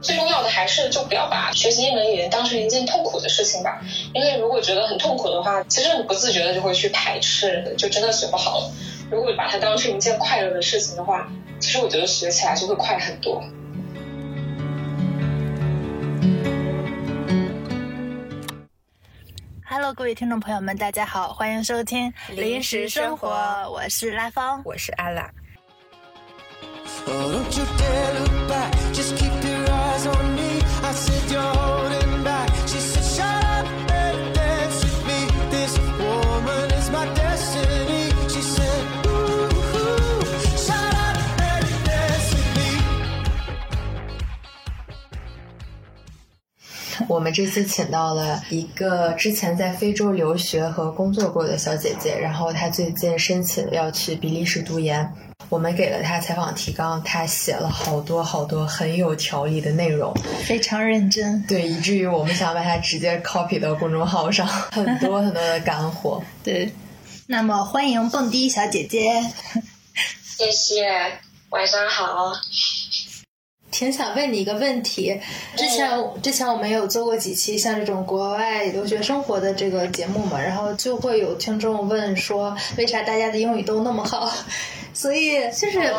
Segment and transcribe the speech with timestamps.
[0.00, 3.80] 最重要的还是就不要把学习一门语言当成一件痛苦的事情吧，
[4.12, 8.72] 因为如果觉得很痛苦的话，其实你不自觉的就会去排斥，就真的学不好了。
[9.10, 11.28] 如果把它当成一件快乐的事情的话，
[11.60, 13.40] 其实我觉得学起来就会快很多。
[19.64, 23.28] Hello，各位听众朋友们，大家好，欢迎收听临时生活，
[23.70, 25.30] 我是拉芳，我是阿拉。
[47.08, 55.12] 我们这次请到了一个之前在非洲留学和工作过的小姐姐，然后她最近申请要去比利时读研。
[55.52, 60.10] 我们给了他采访提纲，他写了好多好多很有条理的内容，
[60.46, 61.42] 非常认真。
[61.46, 66.22] 对，以至于我们想把它直接 copy 到公众号上，很多很多的干货。
[66.42, 66.72] 对，
[67.26, 69.22] 那么欢迎蹦迪小姐姐，
[70.24, 71.18] 谢谢，
[71.50, 72.32] 晚上好。
[73.70, 75.20] 挺想问你一个问题，
[75.54, 84.32] 之前之前我们有做过几期像这种国外留学生活的这个节目嘛，然后就会有听众问说，为啥大家的英语都那么好？
[84.94, 85.92] 所以就是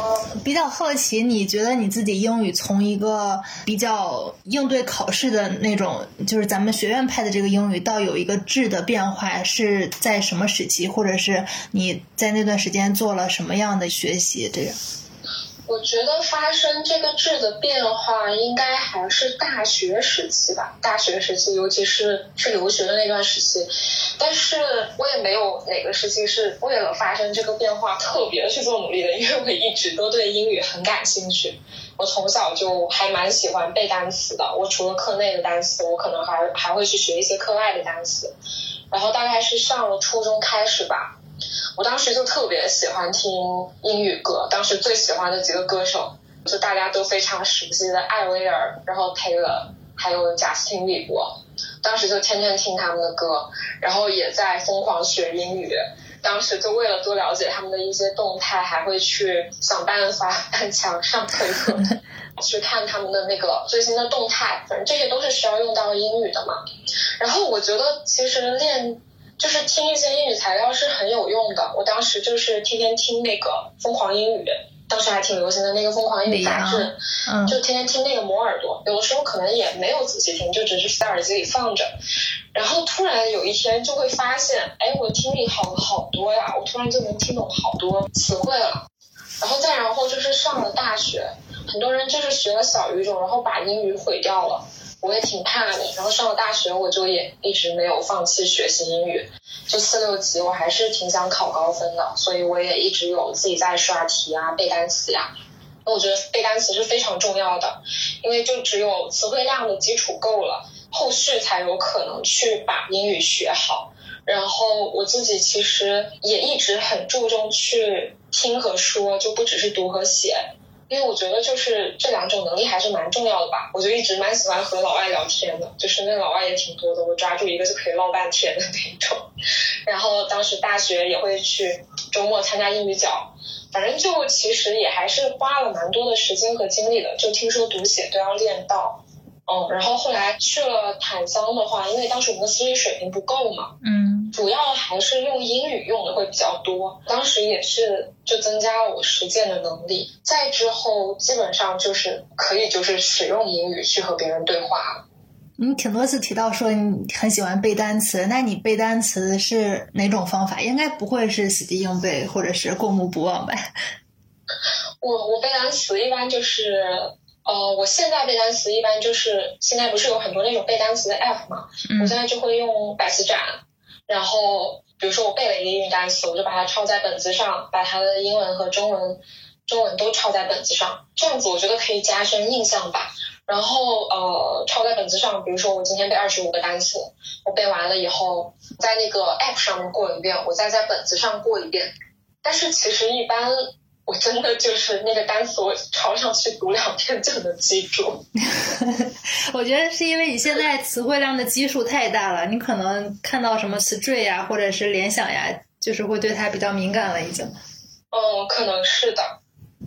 [0.43, 14.49] 比较好奇，你觉得你自己英语从一个比较应对考试的那种，就是咱们学院派的这个英语，到有一个质的变化，是在什么时期，或者是你在那段时间做了什么样的学习？
[14.53, 14.73] 这样。
[15.65, 20.77] 我觉得发生这个质的变化，应该还是大学时期吧。
[20.81, 23.65] 大学时期，尤其是去留学的那段时期，
[24.19, 24.57] 但是
[24.97, 31.59] 我也没有哪个时期是为了发生这个变化特别去做努力的，因为我一直都对英语很感兴趣。
[31.97, 34.55] 我从小就还蛮喜欢背单词的。
[34.57, 38.35] 我除了课内的单词，我可能还还会去学一些课外的单词。
[38.91, 41.19] 然后大概是上了初中开始吧。
[41.75, 43.31] 我当时就特别喜欢听
[43.81, 51.41] 英语歌，当时最喜欢的几个歌手，就大家都非常熟悉的艾薇儿，然后 Taylor，还有贾斯汀比伯，
[51.81, 53.49] 当时就天天听他们的歌，
[53.81, 55.73] 然后也在疯狂学英语。
[56.21, 61.75] 当时就为了多了解他们的一些动态，还会去想办法 翻墙上推特，
[62.41, 66.63] 去看他们的那个最新的动态，反正这些都是需要用到英语的嘛。
[67.19, 69.01] 然后我觉得其实练。
[69.37, 71.73] 就是听一些英语材料是很有用的。
[71.77, 73.49] 我当时就是天天听那个
[73.81, 74.45] 《疯狂英语》，
[74.87, 76.95] 当时还挺流行的那个《疯狂英语》杂志，
[77.47, 78.81] 就天天听那个磨耳朵。
[78.85, 81.83] 有的时候可能也没有仔细听，就只是在耳机里放着。
[82.53, 86.53] 然后突然有一天就会发现，哎，我的听力好了好多呀！
[86.57, 88.87] 我突然就能听懂好多词汇了。
[89.41, 91.27] 然后再然后就是上了大学，
[91.67, 94.63] 很多人就是学了小语种，然后把英语毁掉了。
[95.03, 99.29] 我也挺怕的，然后上了大学，我就也一直没有放弃学习英语。
[99.67, 105.35] 就四六级，我还是挺想考高分的，所以我也一直有自己在刷题啊、背单词呀。
[105.85, 107.81] 那我觉得背单词是非常重要的，
[108.23, 113.91] 因为就只有词汇量的基础够了，后续才有可能去把英语学好。
[114.23, 120.55] 然后我自己其实也一直很注重去听和说，就不只是读和写。
[120.93, 129.17] 因为我觉得就是这两种能力还是蛮重要的吧，我就一直蛮喜欢和老外聊天的，就是那老外也挺多的，我抓住一个就可以唠半天的那种。
[129.87, 133.33] 然后当时大学也会去周末参加英语角，
[133.71, 139.03] 反正就其实也还是花了蛮多的时间和精力的，就听说读写都要练到。
[139.45, 147.01] 嗯，然后后来去了坦桑的话，因为当时我们的心理水平不够嘛，嗯，主要还是用英语用的会比较多。
[147.07, 150.09] 当时也是就增加了我实践的能力。
[150.23, 155.05] 再之后，基本上就是可以就是使用英语去和别人对话了。
[155.55, 160.59] 你挺多次提到说你很喜欢背单词，那你背单词是哪种方法？
[160.59, 163.53] 应该不会是死记硬背或者是过目不忘吧？
[164.99, 166.83] 我我背单词一般就是。
[167.45, 171.67] 呃，我现在背单词一般就是现在不是有很多那种背单词的 app 嘛，
[171.99, 173.37] 我现在就会用百词斩，
[174.07, 179.19] 然后比如说我背了一个英语单词，我就把它抄在本子上，把它的英文和中文
[179.65, 183.11] 中文都抄在本子上，这样子我觉得可以加深印象吧。
[183.45, 186.99] 然后呃，抄在本子上，比如说我今天背二十五个单词，
[187.45, 191.93] 我背完了以后，在那个 app 上面过一遍，我再在本子上过一遍。
[192.41, 193.51] 但是其实一般。
[194.05, 198.25] 我真的就是那个单词，我抄上去读两遍就能记住。
[199.53, 205.47] 我觉得是因为你现在词汇量的基数太大了，你可能看到什么词缀呀，或者是联想呀，
[205.79, 207.45] 就是会对它比较敏感了已经。
[207.45, 209.23] 嗯，可能是的。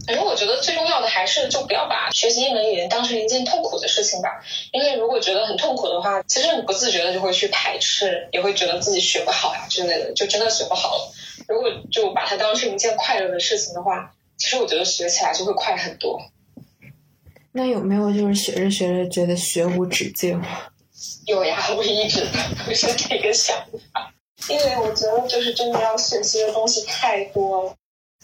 [0.06, 4.40] 反正我觉得最重要的还是就不要把学习一门语言当成一件痛苦的事情吧，
[4.72, 11.12] 因为如果觉得很痛苦的话，其实你不自觉的就会去排斥，也会觉得自己学不好呀之类的，就真的学不好了。
[11.48, 16.20] 如果就把它当成一件快乐的事情的话，其实我觉得学起来就会快很多。
[17.52, 20.40] 那有没有就是学着学着觉得学无止境？
[21.26, 22.24] 有呀，我一直
[22.66, 23.56] 都是这个想
[23.92, 24.14] 法，
[24.48, 27.74] 因为我觉得就是真的要学习的东西太多了。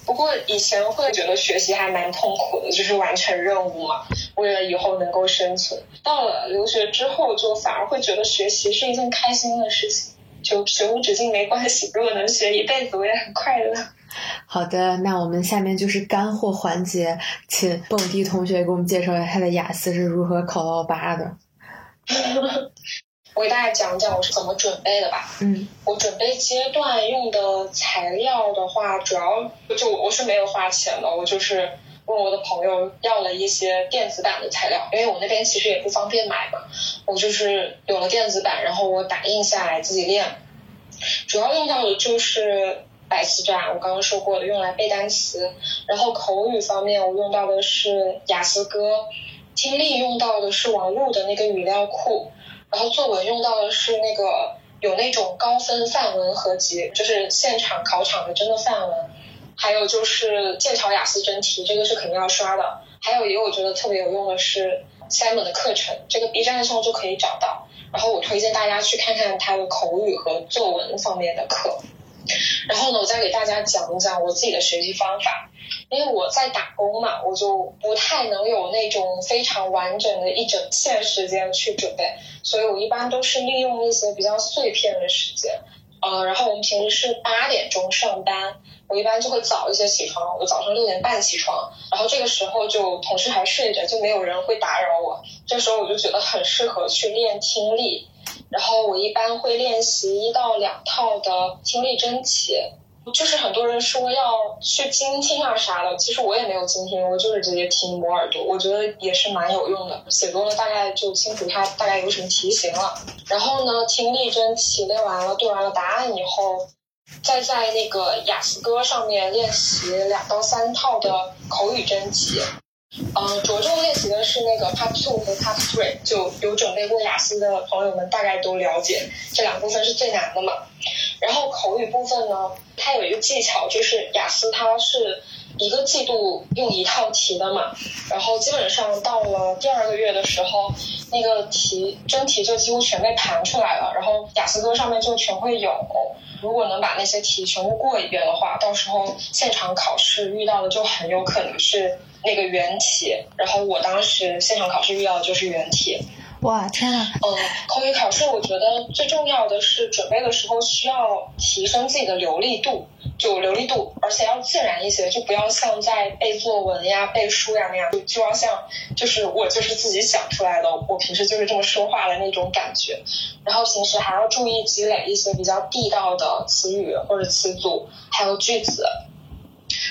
[0.05, 4.07] 不过以前会觉得学习还蛮痛苦的，就是完成任务嘛，
[4.37, 5.81] 为了以后能够生存。
[6.03, 10.13] 到了留学之后，就反而会觉得学习是一件开心的事情，
[10.43, 13.75] 就学无止境没关系，如果能学一辈子，我也很快乐。
[14.47, 17.19] 好的，那我们下面就是干货环节，
[17.49, 21.37] 请蹦迪同学给我们介绍一下他的雅思是如何考到八的。
[23.35, 25.29] 我给大家讲讲我是怎么准备的吧。
[25.41, 31.71] 嗯，我准备阶段用的材料的话，主要就我是没有花钱的，我就是
[32.05, 36.59] 问我的朋友要了一些电子版的材料，因为我那边其实也不方便买嘛。
[37.07, 40.27] 我就是有了电子版，然后我打印下来自己练。
[41.27, 45.51] 主要用到的就是百词斩，我刚刚说过的，用来背单词。
[45.87, 49.07] 然后口语方面，我用到的是雅思哥。
[49.55, 52.31] 听力用到的是网络的那个语料库。
[52.73, 59.11] 然后作文用到的是那个有那种高分范文合集，就是现场考场的真的范文，
[59.55, 62.81] 还有就是剑桥雅思真题，这个是肯定要刷的。
[63.01, 67.69] 还有一个我觉得特别有用的是 Simon 的课程，这个 B 站上就可以找到。
[67.93, 71.79] 然后我推荐大家去看看他的口语和作文方面的课。
[72.69, 75.49] 然后呢，我再给大家讲一讲我自己的学习方法。
[75.89, 85.61] 因为我在打工嘛，我就不太能有那种非常完整的一整线时间去准备，所以我一般都是利用一些比较碎片的时间。
[86.01, 98.09] 呃，然后我们平时是八点钟上班，我一般就会早一些起床，我早上六点半起床，然后这个时候就同事还睡着，就没有人会打扰我，这时候我就觉得很适合去练听力，
[98.51, 102.57] 然后我一般会练习一到两套的听力真题。
[103.13, 110.05] 就是很多人说要去精听啊啥的，其实我也没有精听，我就是直接听磨耳朵，我觉得也是蛮有用的。
[110.09, 112.95] 写多了大概就清楚它大概有什么题型了。
[113.27, 116.69] 然后呢，听力真题练完了，对完了答案以后，
[117.25, 122.41] 再在那个雅思哥上面练习两到三套的口语真题。
[122.95, 130.53] 嗯，着重练习的是那个 Part Two 和 Part Three，就有准备过雅思的朋友们大概都了解，这两部分是最难的嘛。
[131.19, 135.23] 然后口语部分呢，它有一个技巧，就是雅思它是
[135.57, 137.75] 一个季度用一套题的嘛，
[138.11, 140.71] 然后基本上到了第二个月的时候，
[141.11, 145.71] 那个题真题就几乎全被盘出来了，然后雅思哥上面就全会有。
[146.43, 155.99] 如果能把那些题全部过一遍的话，到时候现场考试遇到的就很有可能是那个原题，然后我当时现场考试遇到的就是原题。
[156.41, 157.07] 哇天呐！
[157.25, 162.89] 嗯，口语考试我觉得最重要的是准备的时候需要提升自己的流利度，
[163.23, 168.51] 就流利度，而且要自然一些，就不要像在背作文呀、背书呀那样，就就要像
[168.97, 173.01] 就是我就是自己想出来的，我平时就是这么说话的那种感觉。
[173.45, 178.85] 然后平时还要注意积累一些比较地道的词语或者词组，还有句子。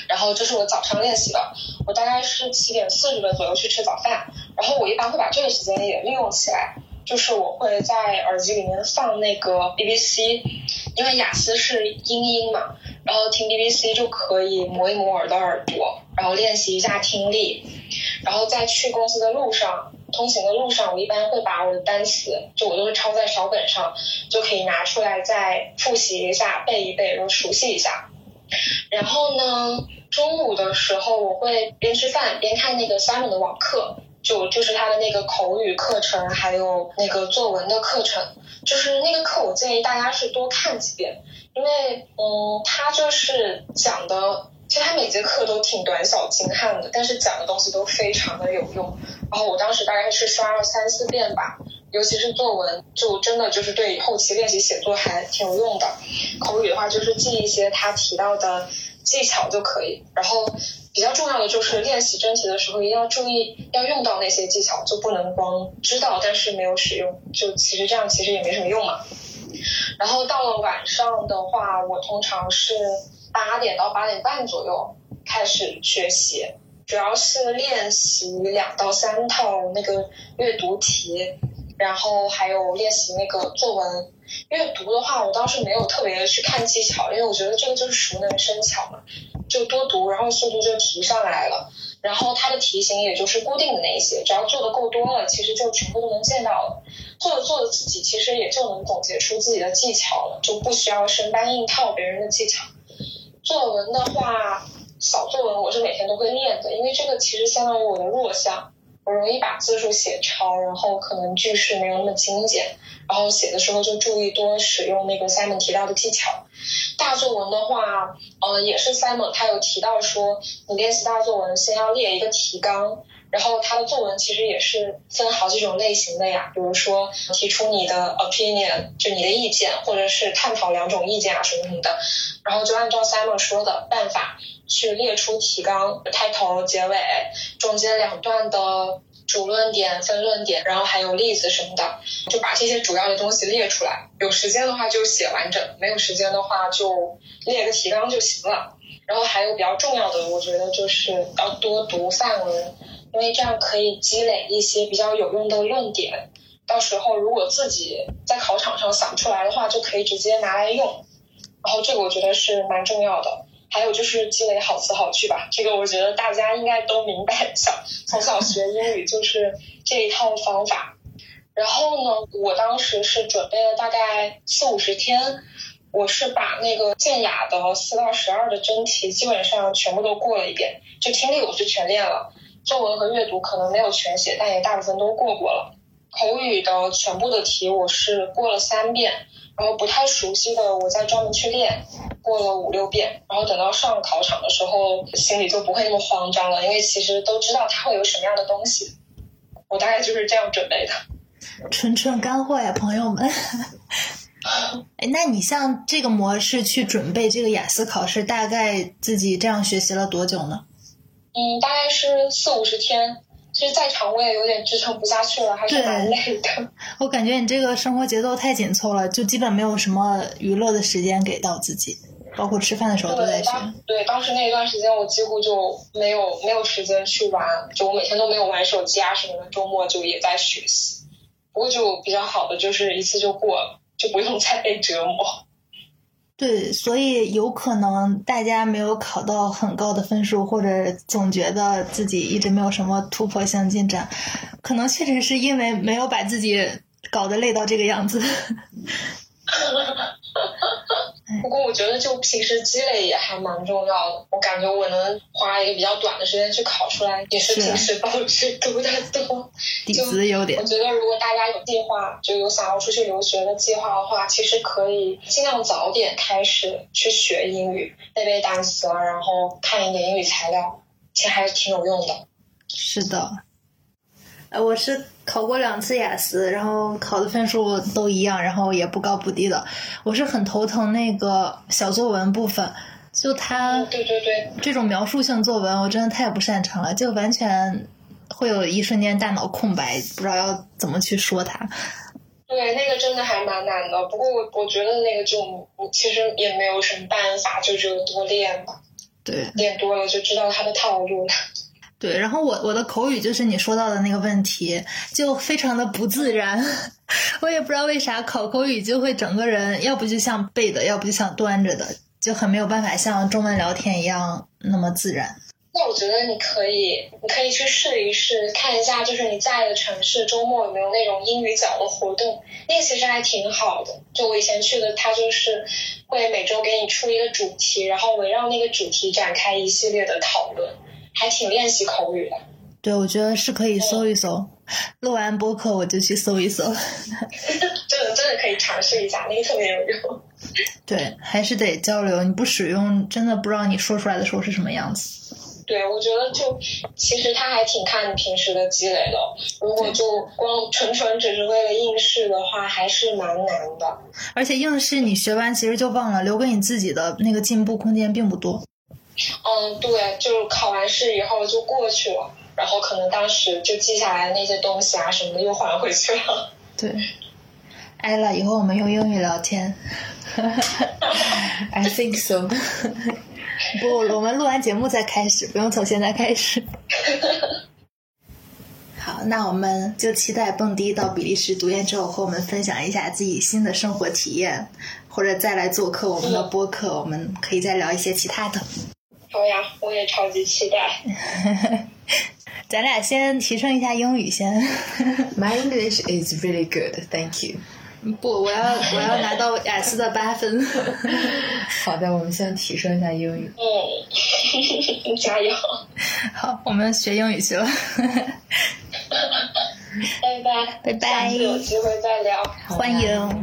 [0.10, 1.54] 然后这是我早上练习的，
[1.88, 7.96] 我大概是七点四十分左右去吃早饭，然后我一般会把这个时间也利用起来，就是我会在
[8.28, 10.42] 耳机里面放那个 BBC，
[10.96, 17.64] 因为雅思是英音嘛，然后听 BBC 就可以磨一磨耳的耳朵，然后练习一下听力，
[18.24, 23.94] 然后在去公司的路上，通行的路上，我一般会把我的单词，就我都是抄在小本上，
[24.30, 28.10] 就可以拿出来再复习一下，背一背，然后熟悉一下，
[28.90, 29.88] 然后呢。
[30.12, 38.24] 中午的时候，我会边吃饭边看那个 Simon 的网课，就就是他的那个口语课程，还有那个作文的课程。
[38.66, 41.24] 就是那个课，我建议大家是多看几遍，
[41.56, 48.98] 因为嗯，他就是讲的，其实他每节课都挺短小精悍的，但是讲的东西都非常的有用。
[49.32, 51.58] 然后我当时大概是刷了三四遍吧，
[51.92, 55.88] 尤其是作文，就真的就是对后期练习写作还挺有用的。
[56.40, 58.68] 口语的话，就是记一些他提到的。
[59.04, 60.46] 技巧就可以，然后
[60.94, 69.00] 比较重要的就是练习真题的时候一定要注意要用到那些技巧，就不能光知道但是没有使用，就其实这样其实也没什么用嘛。
[69.98, 72.74] 然后到了晚上的话，我通常是
[73.32, 74.96] 八点到八点半左右
[75.26, 76.46] 开始学习，
[76.86, 81.36] 主要是练习两到三套那个阅读题，
[81.78, 84.12] 然后还有练习那个作文。
[84.50, 89.00] 阅读的话，我倒是没有特别的去看技巧，因为我觉得这个就是熟能生巧嘛，
[89.50, 91.72] 就多读，然后速度就提上来了。
[92.02, 96.84] 然后它的题型也就是固定的那一些，只要做的够多了，其实就全部都能见到了。
[97.20, 102.66] 做着做着，自己其实也就能总结出自己的技巧了，就不需要生搬硬套别人的技巧。
[103.44, 104.68] 作文的话，
[105.00, 108.71] 小作文我是每天都会练的，因为这个其实相当于我的弱项。
[109.04, 112.78] 我容易把字数写超，然后可能句式没有那么精简，
[113.10, 116.46] 然后写的时候就注意多使用那个 Simon 提到的技巧。
[116.98, 120.40] 大作文的话，呃，也是 Simon 他有提到说，
[120.70, 131.98] 你练习大作文先要列一个提纲，然后他的作文其实也是分好几种类型的呀，比如说提出你的 opinion 就你的意见，或者是探讨两种意见啊什么什么的，
[132.44, 134.38] 然后就按照 Simon 说的办法。
[134.68, 136.98] 去列出提纲，开头、结尾、
[137.60, 144.08] 中间两段的主论点、分论点，然后还有例子什么的，就把这些主要的东西列出来。
[144.22, 148.78] 有时间的话就写完整，没有时间的话就列个提纲就行了。
[149.06, 152.76] 然后还有比较重要的，我觉得就是要多读范文，
[153.14, 156.30] 因为这样可以积累一些比较有用的论点。
[156.68, 161.06] 到时候如果自己在考场上想不出来的话，就可以直接拿来用。
[161.64, 163.46] 然后这个我觉得是蛮重要的。
[163.74, 167.72] 还有就是积累好词好句吧， 这个我觉得大家应该都明白，小
[168.06, 169.54] 从小学英语就是
[169.86, 170.98] 这一套方法。
[171.54, 175.42] 然后呢，我当时是准备了大概四五十天，
[175.94, 185.76] 我是把那个建雅的四到十二的真题基本上全部都过了一遍，就听力我是全练了，作文和阅读可能没有全写，但也大部分都过过了。
[186.12, 189.12] 口语的全部的题我是过了三遍，
[189.58, 191.86] 然后不太熟悉的我再专门去练。
[192.22, 198.98] 过了五六遍，然后等到上考场的时候，心里就不会那么慌张了，因为其实都知道它会有什么样的东西。
[199.68, 200.94] 我大概就是这样准备的。
[201.72, 203.28] 纯纯干货呀，朋友们！
[204.98, 210.66] 哎，那你像这个模式去准备这个雅思考试，大概自己这样学习了多久呢？
[211.34, 213.18] 嗯，大概是四五十天。
[213.54, 216.72] 其实再长我也有点支撑不下去了，还是蛮累的。
[217.02, 221.98] 我感觉你这个生活节奏太紧凑了，就基本没有什么娱乐的时间给到自己。
[222.38, 223.52] 包括吃饭的时候都在学。
[223.86, 227.46] 对，当时那一段时间我几乎就没有没有时间去玩，
[227.76, 231.04] 就我每天都没有玩手机啊什么的，周末就也在学习。
[231.52, 235.46] 不过就比较好的就是一次就过了，就不用 再被折磨。
[236.42, 244.10] 对，所以有可能大家没有考到很高的分数，或者总觉得自己一直没有什么突破性进展，
[244.64, 246.68] 可能确实是因为没有把自己
[247.12, 248.20] 搞得累到这个样子。
[251.42, 254.26] 不过我觉得就平时积累也还蛮重要的。
[254.30, 259.50] 我感觉我能花一个比较短的时间去考出来，也是平时保持读的多。
[259.86, 260.60] 底子有点。
[260.60, 272.28] 我觉得如果大家有计划，就有想要出去留学的计划的话，其实可以尽量早点开始去学英语，背背单词啊，然后看一点英语材料，其实还是挺有用的。
[272.68, 273.30] 是的。
[274.52, 279.66] 呃，我是考过两次雅思，然后考的分数都一样，然后也不高不低的。
[280.04, 282.70] 我是很头疼那个小作文部分，
[283.14, 287.88] 就它对对对这种描述性作文，我真的太不擅长了，就完全
[288.28, 291.70] 会有一瞬间大脑空白，不知道要怎么去说它。
[292.46, 294.06] 对，那个真的还蛮难的。
[294.10, 295.40] 不过我我觉得那个就
[295.94, 298.82] 其实也没有什么办法，就只有多练吧。
[299.24, 301.34] 对，练多了就知道它的套路了。
[302.02, 306.66] 对，然后我我的口语就是你说到的那个问题，就非常的不自然。
[307.42, 311.86] 我也不知道为啥考口语就会整个人，要不就像背的，要不就像端着的，
[312.20, 315.36] 就很没有办法像中文聊天一样那么自然。
[315.74, 324.02] 那我觉得你可以，你可以去试一试，看一下就是你在的城市周末有没有那种英语角的活动，那个其实还挺好的。
[324.12, 325.64] 就我以前去的，它就是
[326.08, 330.74] 会每周给你出一个主题，然后围绕那个主题展开一系列的讨论。
[331.14, 332.36] 还挺练习口语的，
[332.82, 334.50] 对，我觉得是可以搜一搜。
[335.02, 336.64] 录完播客我就去搜一搜。
[337.88, 340.22] 真的真的可以尝试一下，那个特别有用。
[340.86, 345.36] 对，还是得交流，你不使用，真的不知道你说出来的时候是什么样子。
[345.68, 346.58] 对，我觉得就
[346.96, 349.18] 其实他还挺看你平时的积累的。
[349.62, 350.04] 如果就
[350.36, 353.48] 光纯纯只是为了应试的话，还是蛮难
[353.80, 353.98] 的。
[354.34, 358.64] 而且应试你学完其实就忘了，留给你自己的那个进步空间并不多。
[359.18, 366.54] 嗯，对，就是考完试以后就过去了，然后可能当时就记下来的那些东西啊什么的又还回去了。
[366.78, 366.96] 对，
[367.98, 369.76] 艾拉以后我们用英语聊天。
[371.72, 372.48] I think so。
[373.80, 376.64] 不，我们录完节目再开始，不用从现在开始。
[378.98, 384.68] 好，那我们就期待蹦迪到比利时读研之后，和我们分享一下自己新的生活体验，
[385.10, 388.62] 或者再来做客我们的播客，我们可以再聊一些其他的。
[389.32, 391.02] 好呀，我也超级期待。
[392.68, 394.54] 咱俩先提升一下英语先。
[395.38, 397.56] My English is really good, thank you.
[398.20, 400.66] 不，我要我要拿到雅思的八分。
[401.86, 403.52] 好的，我们先提升一下英语。
[403.58, 405.54] 嗯，加油！
[406.34, 407.66] 好，我们学英语去了。
[410.22, 412.44] 拜拜，拜拜下次有机会再聊。
[412.68, 413.41] 欢迎。